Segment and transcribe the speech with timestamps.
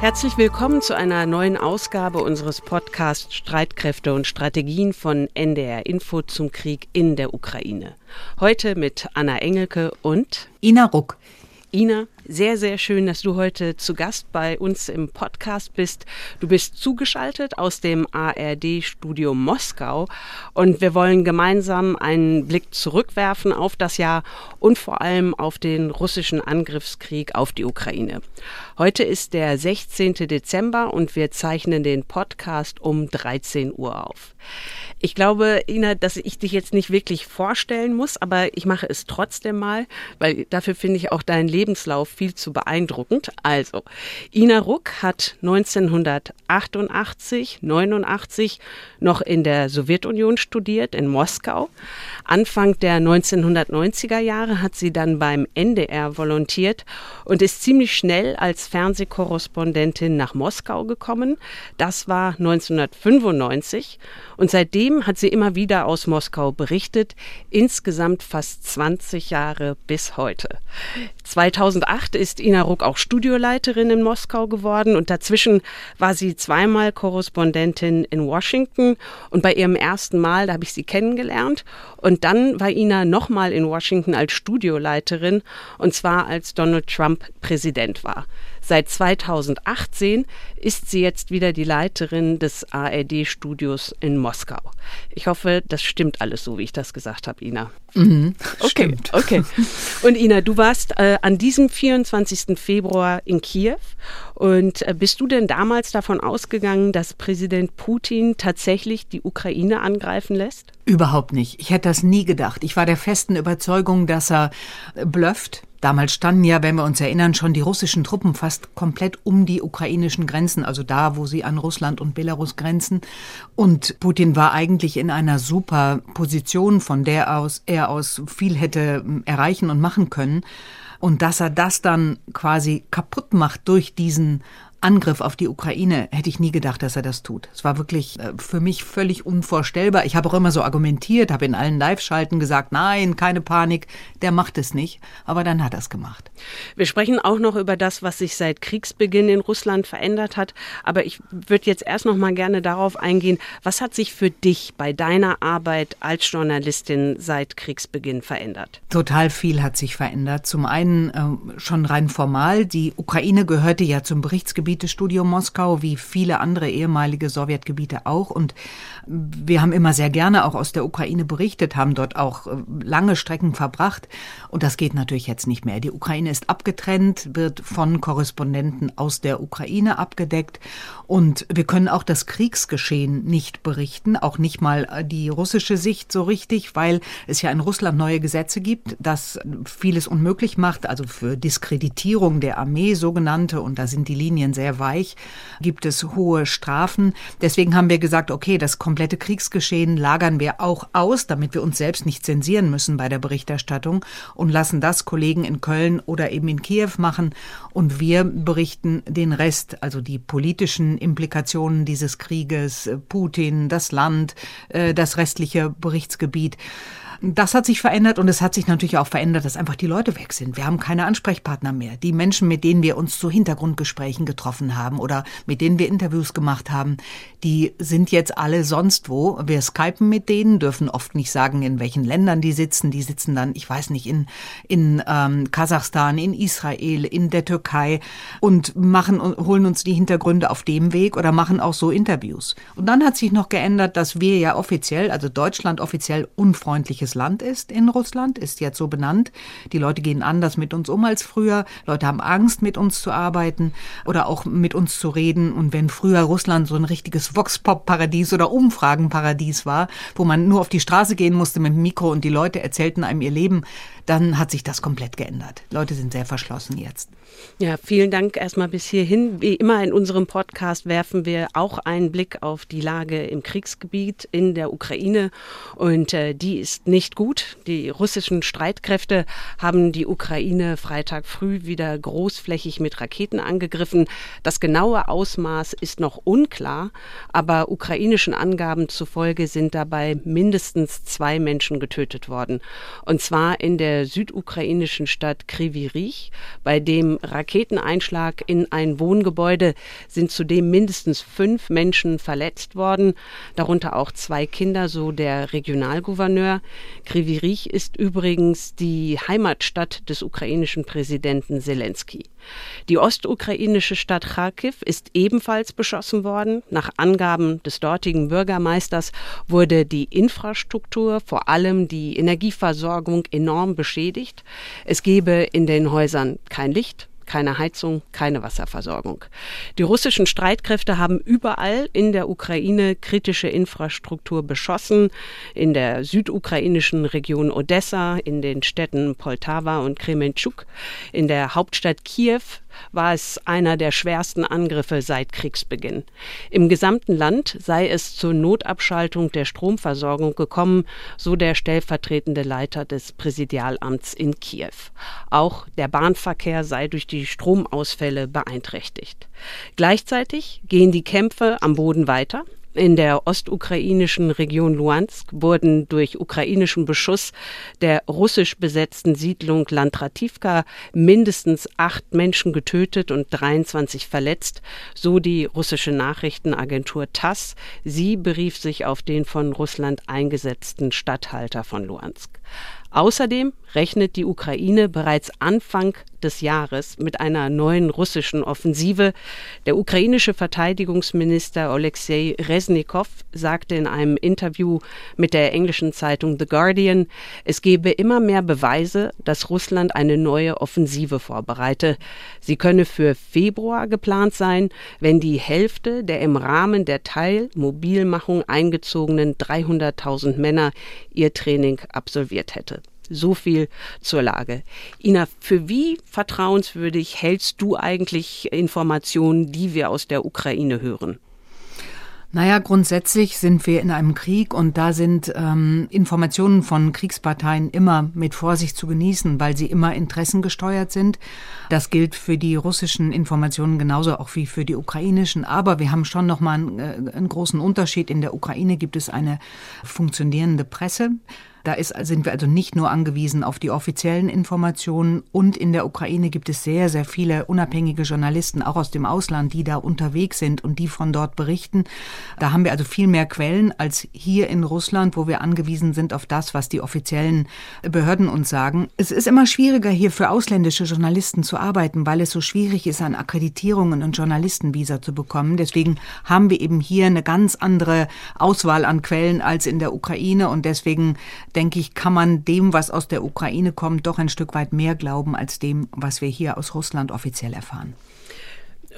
[0.00, 6.52] Herzlich willkommen zu einer neuen Ausgabe unseres Podcasts Streitkräfte und Strategien von NDR Info zum
[6.52, 7.96] Krieg in der Ukraine.
[8.38, 11.16] Heute mit Anna Engelke und Ina Ruck.
[11.72, 16.04] Ina, sehr, sehr schön, dass du heute zu Gast bei uns im Podcast bist.
[16.40, 20.06] Du bist zugeschaltet aus dem ARD-Studio Moskau
[20.52, 24.24] und wir wollen gemeinsam einen Blick zurückwerfen auf das Jahr
[24.60, 28.20] und vor allem auf den russischen Angriffskrieg auf die Ukraine.
[28.76, 30.14] Heute ist der 16.
[30.14, 34.34] Dezember und wir zeichnen den Podcast um 13 Uhr auf.
[35.00, 39.06] Ich glaube, Ina, dass ich dich jetzt nicht wirklich vorstellen muss, aber ich mache es
[39.06, 39.86] trotzdem mal,
[40.18, 43.30] weil dafür finde ich auch deinen Lebenslauf viel zu beeindruckend.
[43.44, 43.84] Also,
[44.34, 48.58] Ina Ruck hat 1988, 89
[48.98, 51.70] noch in der Sowjetunion studiert, in Moskau.
[52.24, 56.84] Anfang der 1990er Jahre hat sie dann beim NDR volontiert
[57.24, 61.36] und ist ziemlich schnell als Fernsehkorrespondentin nach Moskau gekommen.
[61.76, 64.00] Das war 1995
[64.36, 67.14] und seitdem hat sie immer wieder aus Moskau berichtet,
[67.50, 70.48] insgesamt fast 20 Jahre bis heute.
[71.22, 75.62] 2008 ist Ina Ruck auch Studioleiterin in Moskau geworden und dazwischen
[75.98, 78.96] war sie zweimal Korrespondentin in Washington
[79.30, 81.64] und bei ihrem ersten Mal, da habe ich sie kennengelernt
[81.96, 85.42] und dann war Ina nochmal in Washington als Studioleiterin
[85.78, 88.26] und zwar als Donald Trump Präsident war.
[88.68, 94.60] Seit 2018 ist sie jetzt wieder die Leiterin des ARD-Studios in Moskau.
[95.08, 97.70] Ich hoffe, das stimmt alles so, wie ich das gesagt habe, Ina.
[97.94, 99.14] Mhm, okay, stimmt.
[99.14, 99.42] okay.
[100.02, 102.58] Und Ina, du warst äh, an diesem 24.
[102.58, 103.78] Februar in Kiew.
[104.34, 110.36] Und äh, bist du denn damals davon ausgegangen, dass Präsident Putin tatsächlich die Ukraine angreifen
[110.36, 110.72] lässt?
[110.88, 111.60] Überhaupt nicht.
[111.60, 112.64] Ich hätte das nie gedacht.
[112.64, 114.50] Ich war der festen Überzeugung, dass er
[115.04, 115.62] blufft.
[115.82, 119.60] Damals standen ja, wenn wir uns erinnern, schon die russischen Truppen fast komplett um die
[119.60, 123.02] ukrainischen Grenzen, also da, wo sie an Russland und Belarus grenzen.
[123.54, 129.02] Und Putin war eigentlich in einer super Position, von der aus er aus viel hätte
[129.04, 130.40] hm, erreichen und machen können.
[131.00, 134.42] Und dass er das dann quasi kaputt macht durch diesen
[134.80, 137.48] Angriff auf die Ukraine hätte ich nie gedacht, dass er das tut.
[137.52, 140.04] Es war wirklich äh, für mich völlig unvorstellbar.
[140.06, 143.88] Ich habe auch immer so argumentiert, habe in allen Live-Schalten gesagt, nein, keine Panik,
[144.22, 145.00] der macht es nicht.
[145.24, 146.30] Aber dann hat er es gemacht.
[146.76, 150.54] Wir sprechen auch noch über das, was sich seit Kriegsbeginn in Russland verändert hat.
[150.84, 154.74] Aber ich würde jetzt erst noch mal gerne darauf eingehen, was hat sich für dich
[154.76, 158.80] bei deiner Arbeit als Journalistin seit Kriegsbeginn verändert?
[158.90, 160.46] Total viel hat sich verändert.
[160.46, 162.64] Zum einen äh, schon rein formal.
[162.64, 168.28] Die Ukraine gehörte ja zum Berichtsgebiet Gebietestudio Moskau, wie viele andere ehemalige Sowjetgebiete auch.
[168.28, 168.54] Und
[169.08, 173.16] wir haben immer sehr gerne auch aus der Ukraine berichtet, haben dort auch äh, lange
[173.16, 174.08] Strecken verbracht.
[174.48, 175.80] Und das geht natürlich jetzt nicht mehr.
[175.80, 180.60] Die Ukraine ist abgetrennt, wird von Korrespondenten aus der Ukraine abgedeckt.
[181.06, 186.12] Und wir können auch das Kriegsgeschehen nicht berichten, auch nicht mal äh, die russische Sicht
[186.12, 191.04] so richtig, weil es ja in Russland neue Gesetze gibt, das vieles unmöglich macht, also
[191.04, 193.62] für Diskreditierung der Armee sogenannte.
[193.62, 195.16] Und da sind die Linien sehr weich,
[195.60, 197.14] gibt es hohe Strafen.
[197.40, 201.78] Deswegen haben wir gesagt, okay, das komplette Kriegsgeschehen lagern wir auch aus, damit wir uns
[201.78, 204.04] selbst nicht zensieren müssen bei der Berichterstattung
[204.34, 207.32] und lassen das Kollegen in Köln oder eben in Kiew machen.
[207.72, 214.34] Und wir berichten den Rest, also die politischen Implikationen dieses Krieges, Putin, das Land,
[214.68, 216.56] äh, das restliche Berichtsgebiet.
[217.20, 220.14] Das hat sich verändert und es hat sich natürlich auch verändert, dass einfach die Leute
[220.16, 220.56] weg sind.
[220.56, 221.96] Wir haben keine Ansprechpartner mehr.
[221.96, 226.32] Die Menschen, mit denen wir uns zu Hintergrundgesprächen getroffen haben oder mit denen wir Interviews
[226.32, 226.96] gemacht haben,
[227.42, 229.40] die sind jetzt alle sonst wo.
[229.44, 232.92] Wir skypen mit denen, dürfen oft nicht sagen, in welchen Ländern die sitzen.
[232.92, 234.26] Die sitzen dann, ich weiß nicht, in,
[234.68, 237.98] in ähm, Kasachstan, in Israel, in der Türkei
[238.38, 242.54] und machen holen uns die Hintergründe auf dem Weg oder machen auch so Interviews.
[242.76, 247.14] Und dann hat sich noch geändert, dass wir ja offiziell, also Deutschland offiziell unfreundliches welches
[247.14, 249.32] Land ist in Russland, ist jetzt so benannt.
[249.72, 251.64] Die Leute gehen anders mit uns um als früher.
[251.86, 253.72] Leute haben Angst, mit uns zu arbeiten
[254.04, 255.52] oder auch mit uns zu reden.
[255.52, 260.68] Und wenn früher Russland so ein richtiges Vox-Pop-Paradies oder Umfragenparadies war, wo man nur auf
[260.68, 263.62] die Straße gehen musste mit dem Mikro und die Leute erzählten einem ihr Leben,
[264.08, 265.62] dann hat sich das komplett geändert.
[265.70, 267.10] Leute sind sehr verschlossen jetzt.
[267.58, 269.42] Ja, vielen Dank erstmal bis hierhin.
[269.42, 274.26] Wie immer in unserem Podcast werfen wir auch einen Blick auf die Lage im Kriegsgebiet
[274.30, 275.30] in der Ukraine
[275.76, 277.58] und äh, die ist nicht gut.
[277.66, 279.26] Die russischen Streitkräfte
[279.58, 284.06] haben die Ukraine Freitag früh wieder großflächig mit Raketen angegriffen.
[284.42, 286.92] Das genaue Ausmaß ist noch unklar,
[287.32, 292.60] aber ukrainischen Angaben zufolge sind dabei mindestens zwei Menschen getötet worden.
[293.04, 296.14] Und zwar in der südukrainischen Stadt Kryvyi Rih.
[296.64, 299.74] Bei dem Raketeneinschlag in ein Wohngebäude
[300.08, 303.14] sind zudem mindestens fünf Menschen verletzt worden,
[303.56, 306.60] darunter auch zwei Kinder, so der Regionalgouverneur.
[307.04, 312.24] Kryvyi Rih ist übrigens die Heimatstadt des ukrainischen Präsidenten Zelensky.
[312.88, 316.62] Die ostukrainische Stadt Kharkiv ist ebenfalls beschossen worden.
[316.70, 319.12] Nach Angaben des dortigen Bürgermeisters
[319.46, 324.44] wurde die Infrastruktur, vor allem die Energieversorgung, enorm beschädigt.
[324.84, 329.24] Es gebe in den Häusern kein Licht, keine Heizung, keine Wasserversorgung.
[329.78, 335.10] Die russischen Streitkräfte haben überall in der Ukraine kritische Infrastruktur beschossen,
[335.54, 340.66] in der südukrainischen Region Odessa, in den Städten Poltawa und Kremenchuk,
[341.12, 342.42] in der Hauptstadt Kiew
[342.92, 346.04] war es einer der schwersten Angriffe seit Kriegsbeginn.
[346.50, 350.84] Im gesamten Land sei es zur Notabschaltung der Stromversorgung gekommen,
[351.16, 354.68] so der stellvertretende Leiter des Präsidialamts in Kiew.
[355.30, 359.28] Auch der Bahnverkehr sei durch die Stromausfälle beeinträchtigt.
[359.76, 362.44] Gleichzeitig gehen die Kämpfe am Boden weiter.
[362.78, 367.32] In der ostukrainischen Region Luhansk wurden durch ukrainischen Beschuss
[367.80, 374.62] der russisch besetzten Siedlung Lantrativka mindestens acht Menschen getötet und 23 verletzt,
[374.94, 377.56] so die russische Nachrichtenagentur TASS.
[377.82, 382.37] Sie berief sich auf den von Russland eingesetzten Statthalter von Luhansk.
[382.90, 389.12] Außerdem rechnet die Ukraine bereits Anfang des Jahres mit einer neuen russischen Offensive.
[389.66, 394.78] Der ukrainische Verteidigungsminister Alexei Resnikow sagte in einem Interview
[395.16, 397.06] mit der englischen Zeitung The Guardian,
[397.44, 401.98] es gebe immer mehr Beweise, dass Russland eine neue Offensive vorbereite.
[402.40, 409.34] Sie könne für Februar geplant sein, wenn die Hälfte der im Rahmen der Teilmobilmachung eingezogenen
[409.36, 410.72] 300.000 Männer
[411.12, 412.82] ihr Training absolviert hätte.
[413.10, 413.68] So viel
[414.00, 414.62] zur Lage.
[415.02, 421.18] Ina, für wie vertrauenswürdig hältst du eigentlich Informationen, die wir aus der Ukraine hören?
[422.30, 428.10] Naja, grundsätzlich sind wir in einem Krieg und da sind ähm, Informationen von Kriegsparteien immer
[428.12, 431.18] mit Vorsicht zu genießen, weil sie immer interessengesteuert sind.
[431.70, 435.46] Das gilt für die russischen Informationen genauso auch wie für die ukrainischen.
[435.46, 438.10] Aber wir haben schon nochmal einen, äh, einen großen Unterschied.
[438.10, 439.38] In der Ukraine gibt es eine
[439.82, 441.12] funktionierende Presse.
[441.64, 445.86] Da ist, sind wir also nicht nur angewiesen auf die offiziellen Informationen und in der
[445.86, 450.38] Ukraine gibt es sehr, sehr viele unabhängige Journalisten, auch aus dem Ausland, die da unterwegs
[450.38, 451.84] sind und die von dort berichten.
[452.38, 456.12] Da haben wir also viel mehr Quellen als hier in Russland, wo wir angewiesen sind
[456.12, 457.48] auf das, was die offiziellen
[457.82, 458.88] Behörden uns sagen.
[458.96, 463.02] Es ist immer schwieriger hier für ausländische Journalisten zu arbeiten, weil es so schwierig ist,
[463.02, 465.56] an Akkreditierungen und Journalistenvisa zu bekommen.
[465.56, 468.08] Deswegen haben wir eben hier eine ganz andere
[468.38, 471.16] Auswahl an Quellen als in der Ukraine und deswegen
[471.54, 474.94] denke ich, kann man dem, was aus der Ukraine kommt, doch ein Stück weit mehr
[474.94, 477.94] glauben als dem, was wir hier aus Russland offiziell erfahren.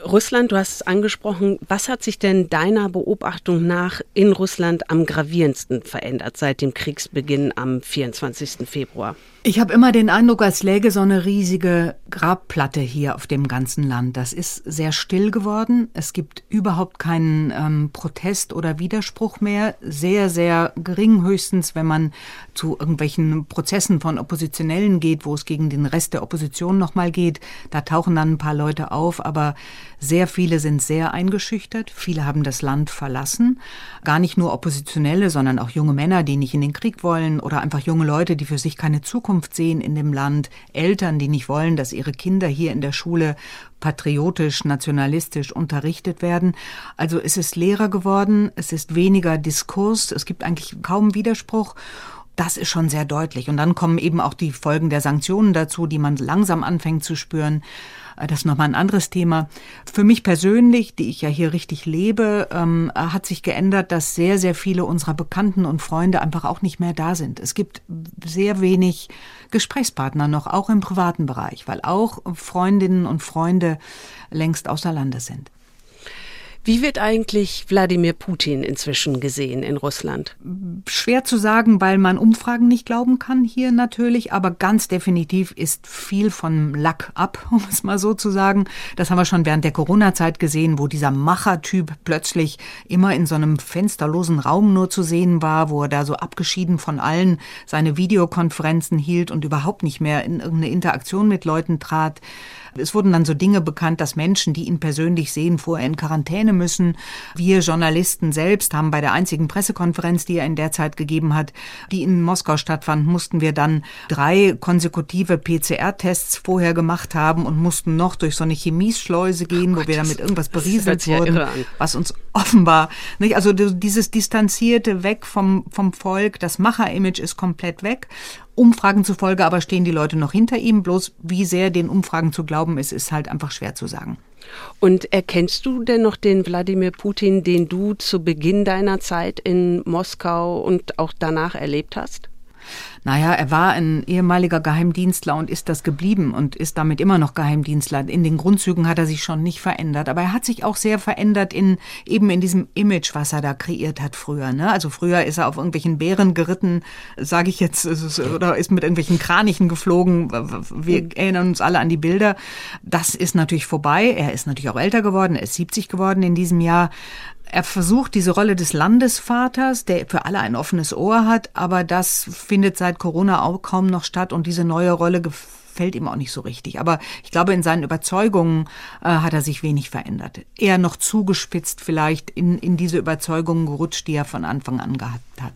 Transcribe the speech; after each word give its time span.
Russland, 0.05 0.52
du 0.52 0.56
hast 0.56 0.75
es 0.76 0.82
angesprochen. 0.82 1.58
Was 1.67 1.88
hat 1.88 2.02
sich 2.02 2.19
denn 2.19 2.49
deiner 2.49 2.88
Beobachtung 2.88 3.67
nach 3.67 4.00
in 4.14 4.32
Russland 4.32 4.91
am 4.91 5.05
gravierendsten 5.05 5.82
verändert 5.82 6.37
seit 6.37 6.62
dem 6.62 6.75
Kriegsbeginn 6.75 7.52
am 7.56 7.82
24. 7.82 8.67
Februar? 8.69 9.17
Ich 9.42 9.58
habe 9.58 9.72
immer 9.72 9.90
den 9.90 10.10
Eindruck, 10.10 10.42
als 10.42 10.62
läge 10.62 10.90
so 10.90 11.00
eine 11.00 11.25
riesige 11.25 11.96
Grabplatte 12.10 12.81
hier 12.81 13.14
auf 13.14 13.26
dem 13.26 13.48
ganzen 13.48 13.82
Land. 13.84 14.19
Das 14.19 14.34
ist 14.34 14.56
sehr 14.66 14.92
still 14.92 15.31
geworden. 15.31 15.88
Es 15.94 16.12
gibt 16.12 16.42
überhaupt 16.50 16.98
keinen 16.98 17.50
ähm, 17.50 17.88
Protest 17.90 18.52
oder 18.52 18.78
Widerspruch 18.78 19.40
mehr. 19.40 19.76
Sehr, 19.81 20.28
sehr 20.28 20.75
gering 20.76 21.22
höchstens, 21.22 21.75
wenn 21.75 21.87
man 21.87 22.12
zu 22.52 22.76
irgendwelchen 22.78 23.46
Prozessen 23.46 24.02
von 24.02 24.19
Oppositionellen 24.19 25.00
geht, 25.00 25.25
wo 25.25 25.32
es 25.32 25.46
gegen 25.46 25.70
den 25.70 25.86
Rest 25.86 26.12
der 26.12 26.22
Opposition 26.22 26.76
nochmal 26.76 27.10
geht. 27.10 27.40
Da 27.70 27.81
tauchen 27.81 28.16
dann 28.16 28.32
ein 28.32 28.38
paar 28.38 28.54
Leute 28.54 28.93
auf, 28.93 29.24
aber 29.24 29.55
sehr 29.98 30.26
viele 30.26 30.58
sind 30.60 30.82
sehr 30.82 31.15
eingeschüchtert. 31.15 31.91
Viele 31.91 32.26
haben 32.26 32.43
das 32.43 32.60
Land 32.60 32.91
verlassen. 32.91 33.58
Gar 34.05 34.19
nicht 34.19 34.36
nur 34.36 34.53
Oppositionelle, 34.53 35.31
sondern 35.31 35.58
auch 35.58 35.70
junge 35.70 35.94
Männer, 35.94 36.24
die 36.24 36.36
nicht 36.36 36.53
in 36.53 36.60
den 36.60 36.74
Krieg 36.74 37.03
wollen 37.03 37.41
oder 37.41 37.62
einfach 37.62 37.81
junge 37.81 38.05
Leute, 38.05 38.36
die 38.36 38.44
für 38.44 38.58
sich 38.58 38.76
keine 38.76 39.00
Zukunft 39.00 39.30
Zukunft 39.31 39.55
sehen 39.55 39.81
in 39.81 39.94
dem 39.94 40.13
Land, 40.13 40.51
Eltern, 40.72 41.20
die 41.20 41.29
nicht 41.29 41.49
wollen, 41.49 41.77
dass 41.77 41.93
ihre 41.93 42.10
Kinder 42.10 42.49
hier 42.49 42.72
in 42.72 42.81
der 42.81 42.91
Schule 42.91 43.37
patriotisch, 43.79 44.65
nationalistisch 44.65 45.53
unterrichtet 45.53 46.20
werden. 46.20 46.56
Also 46.96 47.20
es 47.20 47.37
ist 47.37 47.55
leerer 47.55 47.89
geworden, 47.89 48.51
es 48.56 48.72
ist 48.72 48.96
weniger 48.96 49.39
Diskurs, 49.39 50.10
es 50.10 50.25
gibt 50.25 50.43
eigentlich 50.43 50.82
kaum 50.82 51.15
Widerspruch. 51.15 51.77
Das 52.34 52.56
ist 52.56 52.70
schon 52.70 52.89
sehr 52.89 53.05
deutlich. 53.05 53.49
Und 53.49 53.56
dann 53.56 53.77
kommen 53.77 53.99
eben 53.99 54.20
auch 54.20 54.34
die 54.34 54.51
Folgen 54.51 54.91
der 54.91 55.01
Sanktionen 55.01 55.53
dazu, 55.53 55.87
die 55.87 55.99
man 55.99 56.17
langsam 56.17 56.65
anfängt 56.65 57.05
zu 57.05 57.15
spüren. 57.15 57.63
Äh, 58.20 58.27
das 58.27 58.41
ist 58.41 58.44
nochmal 58.44 58.69
ein 58.69 58.74
anderes 58.74 59.10
Thema. 59.10 59.48
Für 59.91 60.05
mich 60.05 60.22
persönlich, 60.22 60.94
die 60.94 61.08
ich 61.08 61.22
ja 61.22 61.29
hier 61.29 61.53
richtig 61.53 61.86
lebe, 61.86 62.48
ähm, 62.53 62.93
hat 62.94 63.27
sich 63.27 63.43
geändert, 63.43 63.93
dass 63.93 64.15
sehr, 64.15 64.39
sehr 64.39 64.55
viele 64.55 64.84
unserer 64.84 65.15
Bekannten 65.15 65.65
und 65.65 65.82
Freunde 65.82 66.20
einfach 66.20 66.44
auch 66.44 66.62
nicht 66.62 66.81
mehr 66.81 66.93
da 66.93 67.15
sind. 67.15 67.41
Es 67.41 67.55
gibt 67.55 67.82
sehr 68.24 68.60
wenig 68.60 69.08
Gesprächspartner 69.50 70.29
noch, 70.29 70.46
auch 70.46 70.70
im 70.70 70.81
privaten 70.81 71.27
Bereich, 71.27 71.67
weil 71.67 71.81
auch 71.82 72.20
Freundinnen 72.34 73.06
und 73.06 73.22
Freunde 73.22 73.79
längst 74.31 74.69
außer 74.69 74.93
Lande 74.93 75.20
sind. 75.20 75.50
Wie 76.62 76.82
wird 76.82 76.98
eigentlich 76.98 77.64
Wladimir 77.69 78.12
Putin 78.12 78.62
inzwischen 78.62 79.19
gesehen 79.19 79.62
in 79.62 79.79
Russland? 79.79 80.36
Schwer 80.86 81.24
zu 81.24 81.38
sagen, 81.38 81.81
weil 81.81 81.96
man 81.96 82.19
Umfragen 82.19 82.69
nicht 82.69 82.84
glauben 82.84 83.19
kann 83.19 83.44
hier 83.44 83.72
natürlich, 83.72 84.34
aber 84.34 84.50
ganz 84.50 84.86
definitiv 84.86 85.52
ist 85.52 85.86
viel 85.86 86.31
von 86.31 86.74
Lack 86.74 87.12
ab, 87.14 87.46
um 87.50 87.62
es 87.70 87.82
mal 87.82 87.98
so 87.98 88.12
zu 88.12 88.31
sagen. 88.31 88.67
Das 88.96 89.10
haben 89.10 89.17
wir 89.17 89.24
schon 89.24 89.46
während 89.46 89.64
der 89.64 89.72
Corona-Zeit 89.72 90.38
gesehen, 90.38 90.79
wo 90.79 90.86
dieser 90.86 91.10
Machertyp 91.10 91.93
plötzlich 92.05 92.58
immer 92.86 93.14
in 93.14 93.24
so 93.24 93.36
einem 93.36 93.58
fensterlosen 93.58 94.38
Raum 94.38 94.74
nur 94.74 94.90
zu 94.90 95.02
sehen 95.02 95.40
war, 95.40 95.70
wo 95.70 95.84
er 95.84 95.88
da 95.88 96.05
so 96.05 96.14
abgeschieden 96.14 96.76
von 96.76 97.00
allen 97.00 97.38
seine 97.64 97.96
Videokonferenzen 97.96 98.98
hielt 98.98 99.31
und 99.31 99.46
überhaupt 99.46 99.82
nicht 99.82 100.02
mehr 100.02 100.24
in 100.24 100.40
irgendeine 100.40 100.72
Interaktion 100.72 101.26
mit 101.26 101.46
Leuten 101.46 101.81
trat. 101.81 102.20
Es 102.77 102.94
wurden 102.94 103.12
dann 103.12 103.24
so 103.24 103.34
Dinge 103.34 103.60
bekannt, 103.60 104.00
dass 104.00 104.17
Menschen, 104.17 104.53
die 104.53 104.65
ihn 104.65 104.81
persönlich 104.81 105.32
sehen, 105.32 105.58
vorher 105.58 105.86
in 105.86 105.96
Quarantäne 105.96 106.53
müssen. 106.53 106.96
Wir 107.34 107.60
Journalisten 107.60 108.32
selbst 108.32 108.74
haben 108.74 108.91
bei 108.91 109.00
der 109.00 109.12
einzigen 109.12 109.48
Pressekonferenz, 109.48 110.24
die 110.24 110.39
er 110.39 110.46
in 110.46 110.56
der 110.56 110.72
Zeit 110.72 110.96
gegeben 110.96 111.34
hat, 111.34 111.53
die 111.91 112.03
in 112.03 112.22
Moskau 112.22 112.56
stattfand, 112.56 113.06
mussten 113.06 113.41
wir 113.41 113.53
dann 113.53 113.84
drei 114.08 114.56
konsekutive 114.58 115.39
PCR-Tests 115.39 116.41
vorher 116.44 116.74
gemacht 116.74 117.15
haben 117.15 117.46
und 117.46 117.56
mussten 117.56 117.96
noch 117.96 118.17
durch 118.17 118.36
so 118.36 118.44
eine 118.44 118.55
Chemieschleuse 118.55 119.46
gehen, 119.46 119.74
oh 119.74 119.81
wo 119.81 119.86
wir 119.86 119.96
dann 119.96 120.08
mit 120.08 120.20
irgendwas 120.20 120.48
berieselt 120.48 121.06
wurden, 121.06 121.36
ja 121.36 121.48
was 121.79 121.94
uns 121.94 122.15
offenbar, 122.32 122.89
nicht? 123.19 123.36
Also 123.36 123.53
dieses 123.53 124.10
distanzierte 124.10 125.03
Weg 125.03 125.27
vom, 125.27 125.65
vom 125.70 125.93
Volk, 125.93 126.39
das 126.39 126.58
Macher-Image 126.58 127.19
ist 127.19 127.36
komplett 127.36 127.82
weg. 127.82 128.08
Umfragen 128.60 129.06
zufolge 129.06 129.46
aber 129.46 129.62
stehen 129.62 129.86
die 129.86 129.90
Leute 129.90 130.19
noch 130.19 130.32
hinter 130.32 130.58
ihm. 130.58 130.82
Bloß 130.82 131.12
wie 131.22 131.46
sehr 131.46 131.70
den 131.70 131.88
Umfragen 131.88 132.31
zu 132.31 132.44
glauben 132.44 132.76
ist, 132.76 132.93
ist 132.93 133.10
halt 133.10 133.29
einfach 133.29 133.52
schwer 133.52 133.74
zu 133.74 133.86
sagen. 133.86 134.19
Und 134.81 135.12
erkennst 135.12 135.64
du 135.64 135.82
denn 135.82 136.02
noch 136.02 136.17
den 136.17 136.46
Wladimir 136.46 136.90
Putin, 136.90 137.43
den 137.43 137.69
du 137.69 137.94
zu 137.94 138.22
Beginn 138.22 138.64
deiner 138.64 139.00
Zeit 139.00 139.40
in 139.40 139.82
Moskau 139.86 140.60
und 140.60 140.98
auch 140.98 141.12
danach 141.19 141.55
erlebt 141.55 141.96
hast? 141.96 142.30
Naja, 143.05 143.32
er 143.32 143.50
war 143.50 143.72
ein 143.72 144.02
ehemaliger 144.06 144.60
Geheimdienstler 144.60 145.36
und 145.36 145.48
ist 145.48 145.69
das 145.69 145.82
geblieben 145.82 146.34
und 146.34 146.55
ist 146.56 146.76
damit 146.76 147.00
immer 147.00 147.19
noch 147.19 147.34
Geheimdienstler. 147.34 148.08
In 148.08 148.24
den 148.24 148.36
Grundzügen 148.36 148.86
hat 148.86 148.98
er 148.98 149.06
sich 149.06 149.22
schon 149.22 149.43
nicht 149.43 149.60
verändert. 149.60 150.08
Aber 150.08 150.20
er 150.22 150.32
hat 150.32 150.44
sich 150.44 150.64
auch 150.64 150.76
sehr 150.76 150.98
verändert 150.98 151.55
in 151.55 151.79
eben 152.05 152.29
in 152.31 152.40
diesem 152.40 152.69
Image, 152.74 153.14
was 153.14 153.32
er 153.32 153.40
da 153.40 153.55
kreiert 153.55 154.00
hat 154.00 154.17
früher. 154.17 154.52
Ne? 154.52 154.70
Also 154.70 154.90
früher 154.90 155.24
ist 155.24 155.38
er 155.38 155.48
auf 155.48 155.56
irgendwelchen 155.56 155.98
Bären 155.98 156.34
geritten, 156.34 156.82
sage 157.17 157.48
ich 157.48 157.60
jetzt, 157.60 157.86
oder 158.20 158.56
ist 158.56 158.70
mit 158.70 158.84
irgendwelchen 158.84 159.19
Kranichen 159.19 159.69
geflogen. 159.69 160.31
Wir 160.70 161.17
erinnern 161.17 161.48
uns 161.48 161.60
alle 161.60 161.79
an 161.79 161.88
die 161.88 161.96
Bilder. 161.96 162.36
Das 162.82 163.14
ist 163.14 163.34
natürlich 163.34 163.67
vorbei. 163.67 164.10
Er 164.10 164.32
ist 164.32 164.46
natürlich 164.46 164.70
auch 164.70 164.79
älter 164.79 165.02
geworden. 165.02 165.36
Er 165.36 165.43
ist 165.43 165.55
70 165.55 165.88
geworden 165.88 166.22
in 166.22 166.34
diesem 166.34 166.60
Jahr. 166.60 166.90
Er 167.52 167.64
versucht 167.64 168.14
diese 168.14 168.30
Rolle 168.30 168.54
des 168.54 168.72
Landesvaters, 168.72 169.84
der 169.84 170.06
für 170.06 170.24
alle 170.24 170.38
ein 170.38 170.54
offenes 170.54 170.96
Ohr 170.96 171.26
hat, 171.26 171.50
aber 171.52 171.82
das 171.82 172.28
findet 172.30 172.78
seit 172.78 173.00
Corona 173.00 173.42
auch 173.42 173.60
kaum 173.60 173.88
noch 173.88 174.04
statt 174.04 174.32
und 174.32 174.46
diese 174.46 174.62
neue 174.62 174.92
Rolle 174.92 175.20
gefällt 175.20 175.96
ihm 175.96 176.06
auch 176.06 176.14
nicht 176.14 176.30
so 176.30 176.42
richtig. 176.42 176.78
Aber 176.78 177.00
ich 177.24 177.32
glaube, 177.32 177.52
in 177.52 177.64
seinen 177.64 177.82
Überzeugungen 177.82 178.69
äh, 179.02 179.08
hat 179.08 179.32
er 179.32 179.42
sich 179.42 179.64
wenig 179.64 179.90
verändert. 179.90 180.42
Eher 180.56 180.78
noch 180.78 180.94
zugespitzt 180.94 181.80
vielleicht 181.80 182.30
in, 182.30 182.56
in 182.58 182.76
diese 182.76 182.98
Überzeugungen 182.98 183.66
gerutscht, 183.66 184.06
die 184.06 184.14
er 184.14 184.24
von 184.24 184.44
Anfang 184.44 184.78
an 184.78 184.96
gehabt 184.96 185.40
hat. 185.40 185.54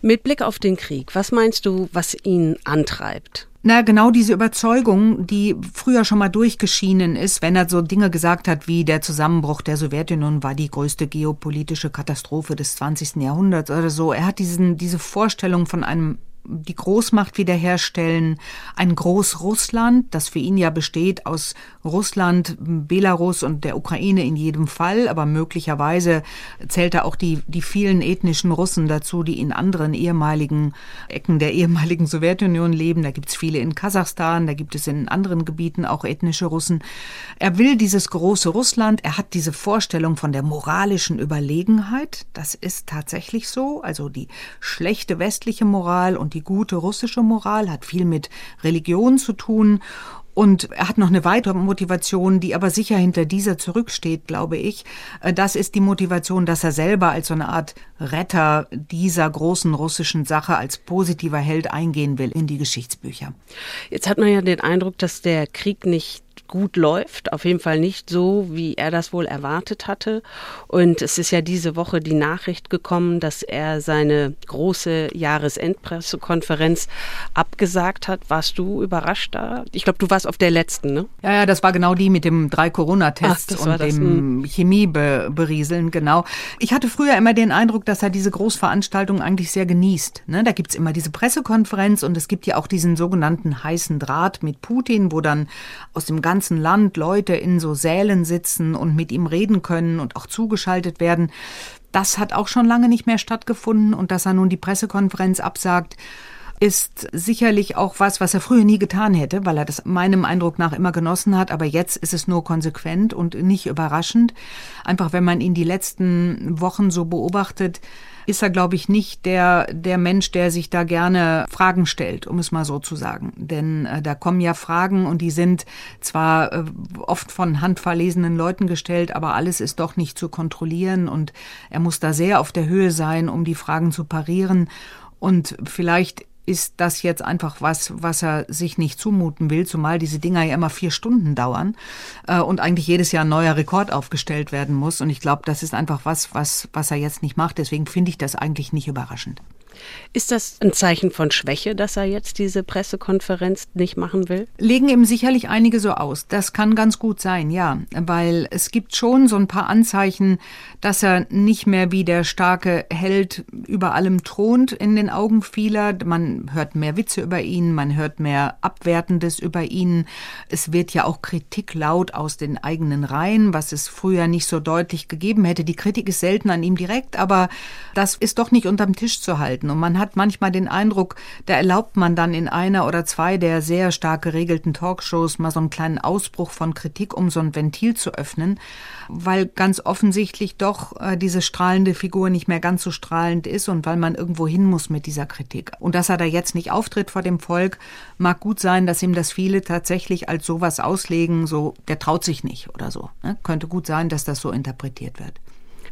Mit 0.00 0.22
Blick 0.22 0.40
auf 0.40 0.58
den 0.58 0.76
Krieg, 0.76 1.14
was 1.14 1.30
meinst 1.30 1.66
du, 1.66 1.90
was 1.92 2.16
ihn 2.22 2.56
antreibt? 2.64 3.48
Na, 3.68 3.82
genau 3.82 4.12
diese 4.12 4.32
Überzeugung, 4.32 5.26
die 5.26 5.56
früher 5.74 6.04
schon 6.04 6.18
mal 6.18 6.28
durchgeschienen 6.28 7.16
ist, 7.16 7.42
wenn 7.42 7.56
er 7.56 7.68
so 7.68 7.82
Dinge 7.82 8.10
gesagt 8.10 8.46
hat 8.46 8.68
wie 8.68 8.84
der 8.84 9.00
Zusammenbruch 9.00 9.60
der 9.60 9.76
Sowjetunion 9.76 10.44
war 10.44 10.54
die 10.54 10.70
größte 10.70 11.08
geopolitische 11.08 11.90
Katastrophe 11.90 12.54
des 12.54 12.76
20. 12.76 13.16
Jahrhunderts 13.16 13.72
oder 13.72 13.90
so. 13.90 14.12
Er 14.12 14.24
hat 14.24 14.38
diesen, 14.38 14.76
diese 14.76 15.00
Vorstellung 15.00 15.66
von 15.66 15.82
einem 15.82 16.18
die 16.48 16.74
Großmacht 16.74 17.38
wiederherstellen, 17.38 18.38
ein 18.76 18.94
Großrussland, 18.94 20.14
das 20.14 20.28
für 20.28 20.38
ihn 20.38 20.56
ja 20.56 20.70
besteht 20.70 21.26
aus 21.26 21.54
Russland, 21.84 22.56
Belarus 22.60 23.42
und 23.42 23.64
der 23.64 23.76
Ukraine 23.76 24.24
in 24.24 24.36
jedem 24.36 24.66
Fall, 24.66 25.08
aber 25.08 25.26
möglicherweise 25.26 26.22
zählt 26.68 26.94
er 26.94 27.04
auch 27.04 27.16
die, 27.16 27.40
die 27.46 27.62
vielen 27.62 28.02
ethnischen 28.02 28.52
Russen 28.52 28.88
dazu, 28.88 29.22
die 29.22 29.40
in 29.40 29.52
anderen 29.52 29.94
ehemaligen 29.94 30.72
Ecken 31.08 31.38
der 31.38 31.52
ehemaligen 31.52 32.06
Sowjetunion 32.06 32.72
leben. 32.72 33.02
Da 33.02 33.10
gibt 33.10 33.28
es 33.30 33.36
viele 33.36 33.58
in 33.58 33.74
Kasachstan, 33.74 34.46
da 34.46 34.54
gibt 34.54 34.74
es 34.74 34.86
in 34.86 35.08
anderen 35.08 35.44
Gebieten 35.44 35.84
auch 35.84 36.04
ethnische 36.04 36.46
Russen. 36.46 36.82
Er 37.38 37.58
will 37.58 37.76
dieses 37.76 38.08
große 38.08 38.48
Russland, 38.48 39.04
er 39.04 39.18
hat 39.18 39.34
diese 39.34 39.52
Vorstellung 39.52 40.16
von 40.16 40.32
der 40.32 40.42
moralischen 40.42 41.18
Überlegenheit, 41.18 42.26
das 42.32 42.54
ist 42.54 42.86
tatsächlich 42.86 43.48
so, 43.48 43.82
also 43.82 44.08
die 44.08 44.28
schlechte 44.60 45.18
westliche 45.18 45.64
Moral 45.64 46.16
und 46.16 46.34
die 46.36 46.44
gute 46.44 46.76
russische 46.76 47.22
Moral, 47.22 47.70
hat 47.70 47.86
viel 47.86 48.04
mit 48.04 48.28
Religion 48.62 49.16
zu 49.18 49.32
tun. 49.32 49.80
Und 50.34 50.70
er 50.70 50.90
hat 50.90 50.98
noch 50.98 51.08
eine 51.08 51.24
weitere 51.24 51.54
Motivation, 51.54 52.40
die 52.40 52.54
aber 52.54 52.68
sicher 52.68 52.98
hinter 52.98 53.24
dieser 53.24 53.56
zurücksteht, 53.56 54.26
glaube 54.26 54.58
ich. 54.58 54.84
Äh, 55.22 55.32
das 55.32 55.56
ist 55.56 55.74
die 55.74 55.80
Motivation, 55.80 56.44
dass 56.44 56.62
er 56.62 56.72
selber 56.72 57.08
als 57.08 57.28
so 57.28 57.34
eine 57.34 57.48
Art 57.48 57.74
Retter 57.98 58.68
dieser 58.70 59.30
großen 59.30 59.72
russischen 59.72 60.26
Sache 60.26 60.58
als 60.58 60.76
positiver 60.76 61.38
Held 61.38 61.72
eingehen 61.72 62.18
will 62.18 62.32
in 62.32 62.46
die 62.46 62.58
Geschichtsbücher. 62.58 63.32
Jetzt 63.88 64.10
hat 64.10 64.18
man 64.18 64.28
ja 64.28 64.42
den 64.42 64.60
Eindruck, 64.60 64.98
dass 64.98 65.22
der 65.22 65.46
Krieg 65.46 65.86
nicht 65.86 66.25
gut 66.48 66.76
läuft. 66.76 67.32
Auf 67.32 67.44
jeden 67.44 67.60
Fall 67.60 67.78
nicht 67.78 68.10
so, 68.10 68.46
wie 68.50 68.74
er 68.74 68.90
das 68.90 69.12
wohl 69.12 69.26
erwartet 69.26 69.86
hatte. 69.86 70.22
Und 70.68 71.02
es 71.02 71.18
ist 71.18 71.30
ja 71.30 71.40
diese 71.40 71.76
Woche 71.76 72.00
die 72.00 72.14
Nachricht 72.14 72.70
gekommen, 72.70 73.20
dass 73.20 73.42
er 73.42 73.80
seine 73.80 74.34
große 74.46 75.08
Jahresendpressekonferenz 75.14 76.88
abgesagt 77.34 78.08
hat. 78.08 78.20
Warst 78.28 78.58
du 78.58 78.82
überrascht 78.82 79.34
da? 79.34 79.64
Ich 79.72 79.84
glaube, 79.84 79.98
du 79.98 80.10
warst 80.10 80.26
auf 80.26 80.38
der 80.38 80.50
letzten, 80.50 80.92
ne? 80.92 81.06
Ja, 81.22 81.32
ja, 81.32 81.46
das 81.46 81.62
war 81.62 81.72
genau 81.72 81.94
die 81.94 82.10
mit 82.10 82.24
dem 82.24 82.50
drei 82.50 82.70
Corona-Tests 82.70 83.56
und 83.56 83.80
dem 83.80 83.96
hm. 83.96 84.44
Chemieberieseln, 84.44 85.90
genau. 85.90 86.24
Ich 86.58 86.72
hatte 86.72 86.88
früher 86.88 87.16
immer 87.16 87.34
den 87.34 87.52
Eindruck, 87.52 87.84
dass 87.84 88.02
er 88.02 88.10
diese 88.10 88.30
Großveranstaltung 88.30 89.20
eigentlich 89.20 89.50
sehr 89.50 89.66
genießt. 89.66 90.24
Ne? 90.26 90.44
Da 90.44 90.52
gibt's 90.52 90.74
immer 90.74 90.92
diese 90.92 91.10
Pressekonferenz 91.10 92.02
und 92.02 92.16
es 92.16 92.28
gibt 92.28 92.46
ja 92.46 92.56
auch 92.56 92.66
diesen 92.66 92.96
sogenannten 92.96 93.62
heißen 93.64 93.98
Draht 93.98 94.42
mit 94.42 94.60
Putin, 94.60 95.12
wo 95.12 95.20
dann 95.20 95.48
aus 95.92 96.06
dem 96.06 96.22
ganzen 96.22 96.35
ganzen 96.36 96.58
Land 96.58 96.98
Leute 96.98 97.34
in 97.34 97.60
so 97.60 97.72
Sälen 97.72 98.26
sitzen 98.26 98.74
und 98.74 98.94
mit 98.94 99.10
ihm 99.10 99.24
reden 99.24 99.62
können 99.62 100.00
und 100.00 100.16
auch 100.16 100.26
zugeschaltet 100.26 101.00
werden. 101.00 101.32
Das 101.92 102.18
hat 102.18 102.34
auch 102.34 102.46
schon 102.46 102.66
lange 102.66 102.90
nicht 102.90 103.06
mehr 103.06 103.16
stattgefunden 103.16 103.94
und 103.94 104.10
dass 104.10 104.26
er 104.26 104.34
nun 104.34 104.50
die 104.50 104.58
Pressekonferenz 104.58 105.40
absagt, 105.40 105.96
ist 106.60 107.08
sicherlich 107.12 107.76
auch 107.76 107.96
was, 107.98 108.20
was 108.20 108.34
er 108.34 108.40
früher 108.40 108.64
nie 108.64 108.78
getan 108.78 109.14
hätte, 109.14 109.44
weil 109.44 109.58
er 109.58 109.64
das 109.64 109.84
meinem 109.84 110.24
Eindruck 110.24 110.58
nach 110.58 110.72
immer 110.72 110.92
genossen 110.92 111.36
hat. 111.36 111.50
Aber 111.50 111.64
jetzt 111.64 111.96
ist 111.96 112.14
es 112.14 112.28
nur 112.28 112.44
konsequent 112.44 113.12
und 113.12 113.34
nicht 113.34 113.66
überraschend. 113.66 114.34
Einfach, 114.84 115.12
wenn 115.12 115.24
man 115.24 115.40
ihn 115.40 115.54
die 115.54 115.64
letzten 115.64 116.60
Wochen 116.60 116.90
so 116.90 117.04
beobachtet, 117.04 117.80
ist 118.26 118.42
er, 118.42 118.50
glaube 118.50 118.74
ich, 118.74 118.88
nicht 118.88 119.24
der, 119.24 119.66
der 119.72 119.98
Mensch, 119.98 120.32
der 120.32 120.50
sich 120.50 120.68
da 120.68 120.82
gerne 120.82 121.46
Fragen 121.48 121.86
stellt, 121.86 122.26
um 122.26 122.38
es 122.38 122.50
mal 122.50 122.64
so 122.64 122.80
zu 122.80 122.96
sagen. 122.96 123.32
Denn 123.36 123.86
äh, 123.86 124.02
da 124.02 124.14
kommen 124.14 124.40
ja 124.40 124.54
Fragen 124.54 125.06
und 125.06 125.22
die 125.22 125.30
sind 125.30 125.64
zwar 126.00 126.52
äh, 126.52 126.64
oft 126.98 127.30
von 127.30 127.60
handverlesenen 127.60 128.36
Leuten 128.36 128.66
gestellt, 128.66 129.14
aber 129.14 129.34
alles 129.34 129.60
ist 129.60 129.78
doch 129.78 129.96
nicht 129.96 130.18
zu 130.18 130.28
kontrollieren 130.28 131.08
und 131.08 131.32
er 131.70 131.80
muss 131.80 132.00
da 132.00 132.12
sehr 132.12 132.40
auf 132.40 132.50
der 132.50 132.66
Höhe 132.66 132.90
sein, 132.90 133.28
um 133.28 133.44
die 133.44 133.54
Fragen 133.54 133.92
zu 133.92 134.04
parieren. 134.04 134.68
Und 135.18 135.56
vielleicht 135.64 136.26
ist 136.46 136.74
das 136.76 137.02
jetzt 137.02 137.22
einfach 137.22 137.60
was, 137.60 137.92
was 138.00 138.22
er 138.22 138.46
sich 138.48 138.78
nicht 138.78 138.98
zumuten 139.00 139.50
will, 139.50 139.66
zumal 139.66 139.98
diese 139.98 140.18
Dinger 140.18 140.44
ja 140.44 140.54
immer 140.54 140.70
vier 140.70 140.90
Stunden 140.90 141.34
dauern 141.34 141.76
äh, 142.26 142.40
und 142.40 142.60
eigentlich 142.60 142.86
jedes 142.86 143.12
Jahr 143.12 143.24
ein 143.24 143.28
neuer 143.28 143.56
Rekord 143.56 143.92
aufgestellt 143.92 144.52
werden 144.52 144.74
muss. 144.74 145.00
Und 145.00 145.10
ich 145.10 145.20
glaube, 145.20 145.42
das 145.44 145.62
ist 145.62 145.74
einfach 145.74 146.00
was, 146.04 146.34
was, 146.34 146.68
was 146.72 146.90
er 146.90 146.96
jetzt 146.96 147.22
nicht 147.22 147.36
macht. 147.36 147.58
Deswegen 147.58 147.86
finde 147.86 148.10
ich 148.10 148.18
das 148.18 148.36
eigentlich 148.36 148.72
nicht 148.72 148.88
überraschend. 148.88 149.42
Ist 150.12 150.30
das 150.30 150.58
ein 150.60 150.72
Zeichen 150.72 151.10
von 151.10 151.30
Schwäche, 151.30 151.74
dass 151.74 151.96
er 151.96 152.04
jetzt 152.04 152.38
diese 152.38 152.62
Pressekonferenz 152.62 153.68
nicht 153.74 153.96
machen 153.96 154.28
will? 154.28 154.48
Legen 154.58 154.88
ihm 154.88 155.04
sicherlich 155.04 155.48
einige 155.48 155.80
so 155.80 155.92
aus. 155.92 156.26
Das 156.26 156.52
kann 156.52 156.74
ganz 156.74 156.98
gut 156.98 157.20
sein, 157.20 157.50
ja. 157.50 157.78
Weil 157.94 158.48
es 158.50 158.70
gibt 158.70 158.96
schon 158.96 159.28
so 159.28 159.36
ein 159.36 159.48
paar 159.48 159.68
Anzeichen, 159.68 160.38
dass 160.80 161.02
er 161.02 161.26
nicht 161.30 161.66
mehr 161.66 161.92
wie 161.92 162.04
der 162.04 162.24
starke 162.24 162.86
Held 162.90 163.44
über 163.66 163.94
allem 163.94 164.24
thront 164.24 164.72
in 164.72 164.96
den 164.96 165.10
Augen 165.10 165.42
vieler. 165.42 165.94
Man 166.04 166.50
hört 166.52 166.74
mehr 166.74 166.96
Witze 166.96 167.20
über 167.20 167.40
ihn, 167.40 167.74
man 167.74 167.94
hört 167.96 168.20
mehr 168.20 168.58
Abwertendes 168.60 169.38
über 169.38 169.62
ihn. 169.64 170.06
Es 170.48 170.72
wird 170.72 170.94
ja 170.94 171.04
auch 171.04 171.22
Kritik 171.22 171.74
laut 171.74 172.14
aus 172.14 172.36
den 172.36 172.58
eigenen 172.58 173.04
Reihen, 173.04 173.52
was 173.52 173.72
es 173.72 173.88
früher 173.88 174.28
nicht 174.28 174.46
so 174.46 174.60
deutlich 174.60 175.08
gegeben 175.08 175.44
hätte. 175.44 175.64
Die 175.64 175.76
Kritik 175.76 176.08
ist 176.08 176.20
selten 176.20 176.50
an 176.50 176.62
ihm 176.62 176.76
direkt, 176.76 177.18
aber 177.18 177.48
das 177.94 178.14
ist 178.14 178.38
doch 178.38 178.50
nicht 178.50 178.66
unterm 178.66 178.94
Tisch 178.94 179.20
zu 179.20 179.38
halten 179.38 179.65
halten. 179.66 179.70
Und 179.70 179.78
man 179.78 179.98
hat 179.98 180.16
manchmal 180.16 180.50
den 180.50 180.68
Eindruck, 180.68 181.16
da 181.46 181.54
erlaubt 181.54 181.96
man 181.96 182.16
dann 182.16 182.34
in 182.34 182.48
einer 182.48 182.86
oder 182.86 183.04
zwei 183.04 183.36
der 183.36 183.62
sehr 183.62 183.92
stark 183.92 184.22
geregelten 184.22 184.74
Talkshows 184.74 185.38
mal 185.38 185.50
so 185.50 185.60
einen 185.60 185.70
kleinen 185.70 185.98
Ausbruch 185.98 186.50
von 186.50 186.74
Kritik, 186.74 187.16
um 187.16 187.30
so 187.30 187.40
ein 187.40 187.54
Ventil 187.54 187.94
zu 187.94 188.12
öffnen, 188.14 188.58
weil 189.08 189.46
ganz 189.46 189.80
offensichtlich 189.84 190.56
doch 190.56 190.98
äh, 191.00 191.16
diese 191.16 191.42
strahlende 191.42 191.94
Figur 191.94 192.30
nicht 192.30 192.48
mehr 192.48 192.60
ganz 192.60 192.82
so 192.82 192.90
strahlend 192.90 193.46
ist 193.46 193.68
und 193.68 193.86
weil 193.86 193.96
man 193.96 194.14
irgendwo 194.14 194.46
hin 194.46 194.64
muss 194.64 194.90
mit 194.90 195.06
dieser 195.06 195.26
Kritik. 195.26 195.72
Und 195.78 195.94
dass 195.94 196.08
er 196.08 196.16
da 196.16 196.24
jetzt 196.24 196.54
nicht 196.54 196.70
auftritt 196.70 197.10
vor 197.10 197.22
dem 197.22 197.38
Volk, 197.40 197.78
mag 198.18 198.40
gut 198.40 198.60
sein, 198.60 198.86
dass 198.86 199.02
ihm 199.02 199.14
das 199.14 199.32
viele 199.32 199.62
tatsächlich 199.62 200.28
als 200.28 200.46
sowas 200.46 200.80
auslegen, 200.80 201.46
so 201.46 201.74
der 201.88 201.98
traut 201.98 202.24
sich 202.24 202.44
nicht 202.44 202.68
oder 202.74 202.90
so. 202.90 203.10
Ne? 203.22 203.36
Könnte 203.42 203.66
gut 203.66 203.86
sein, 203.86 204.08
dass 204.08 204.24
das 204.24 204.40
so 204.40 204.50
interpretiert 204.50 205.20
wird. 205.20 205.40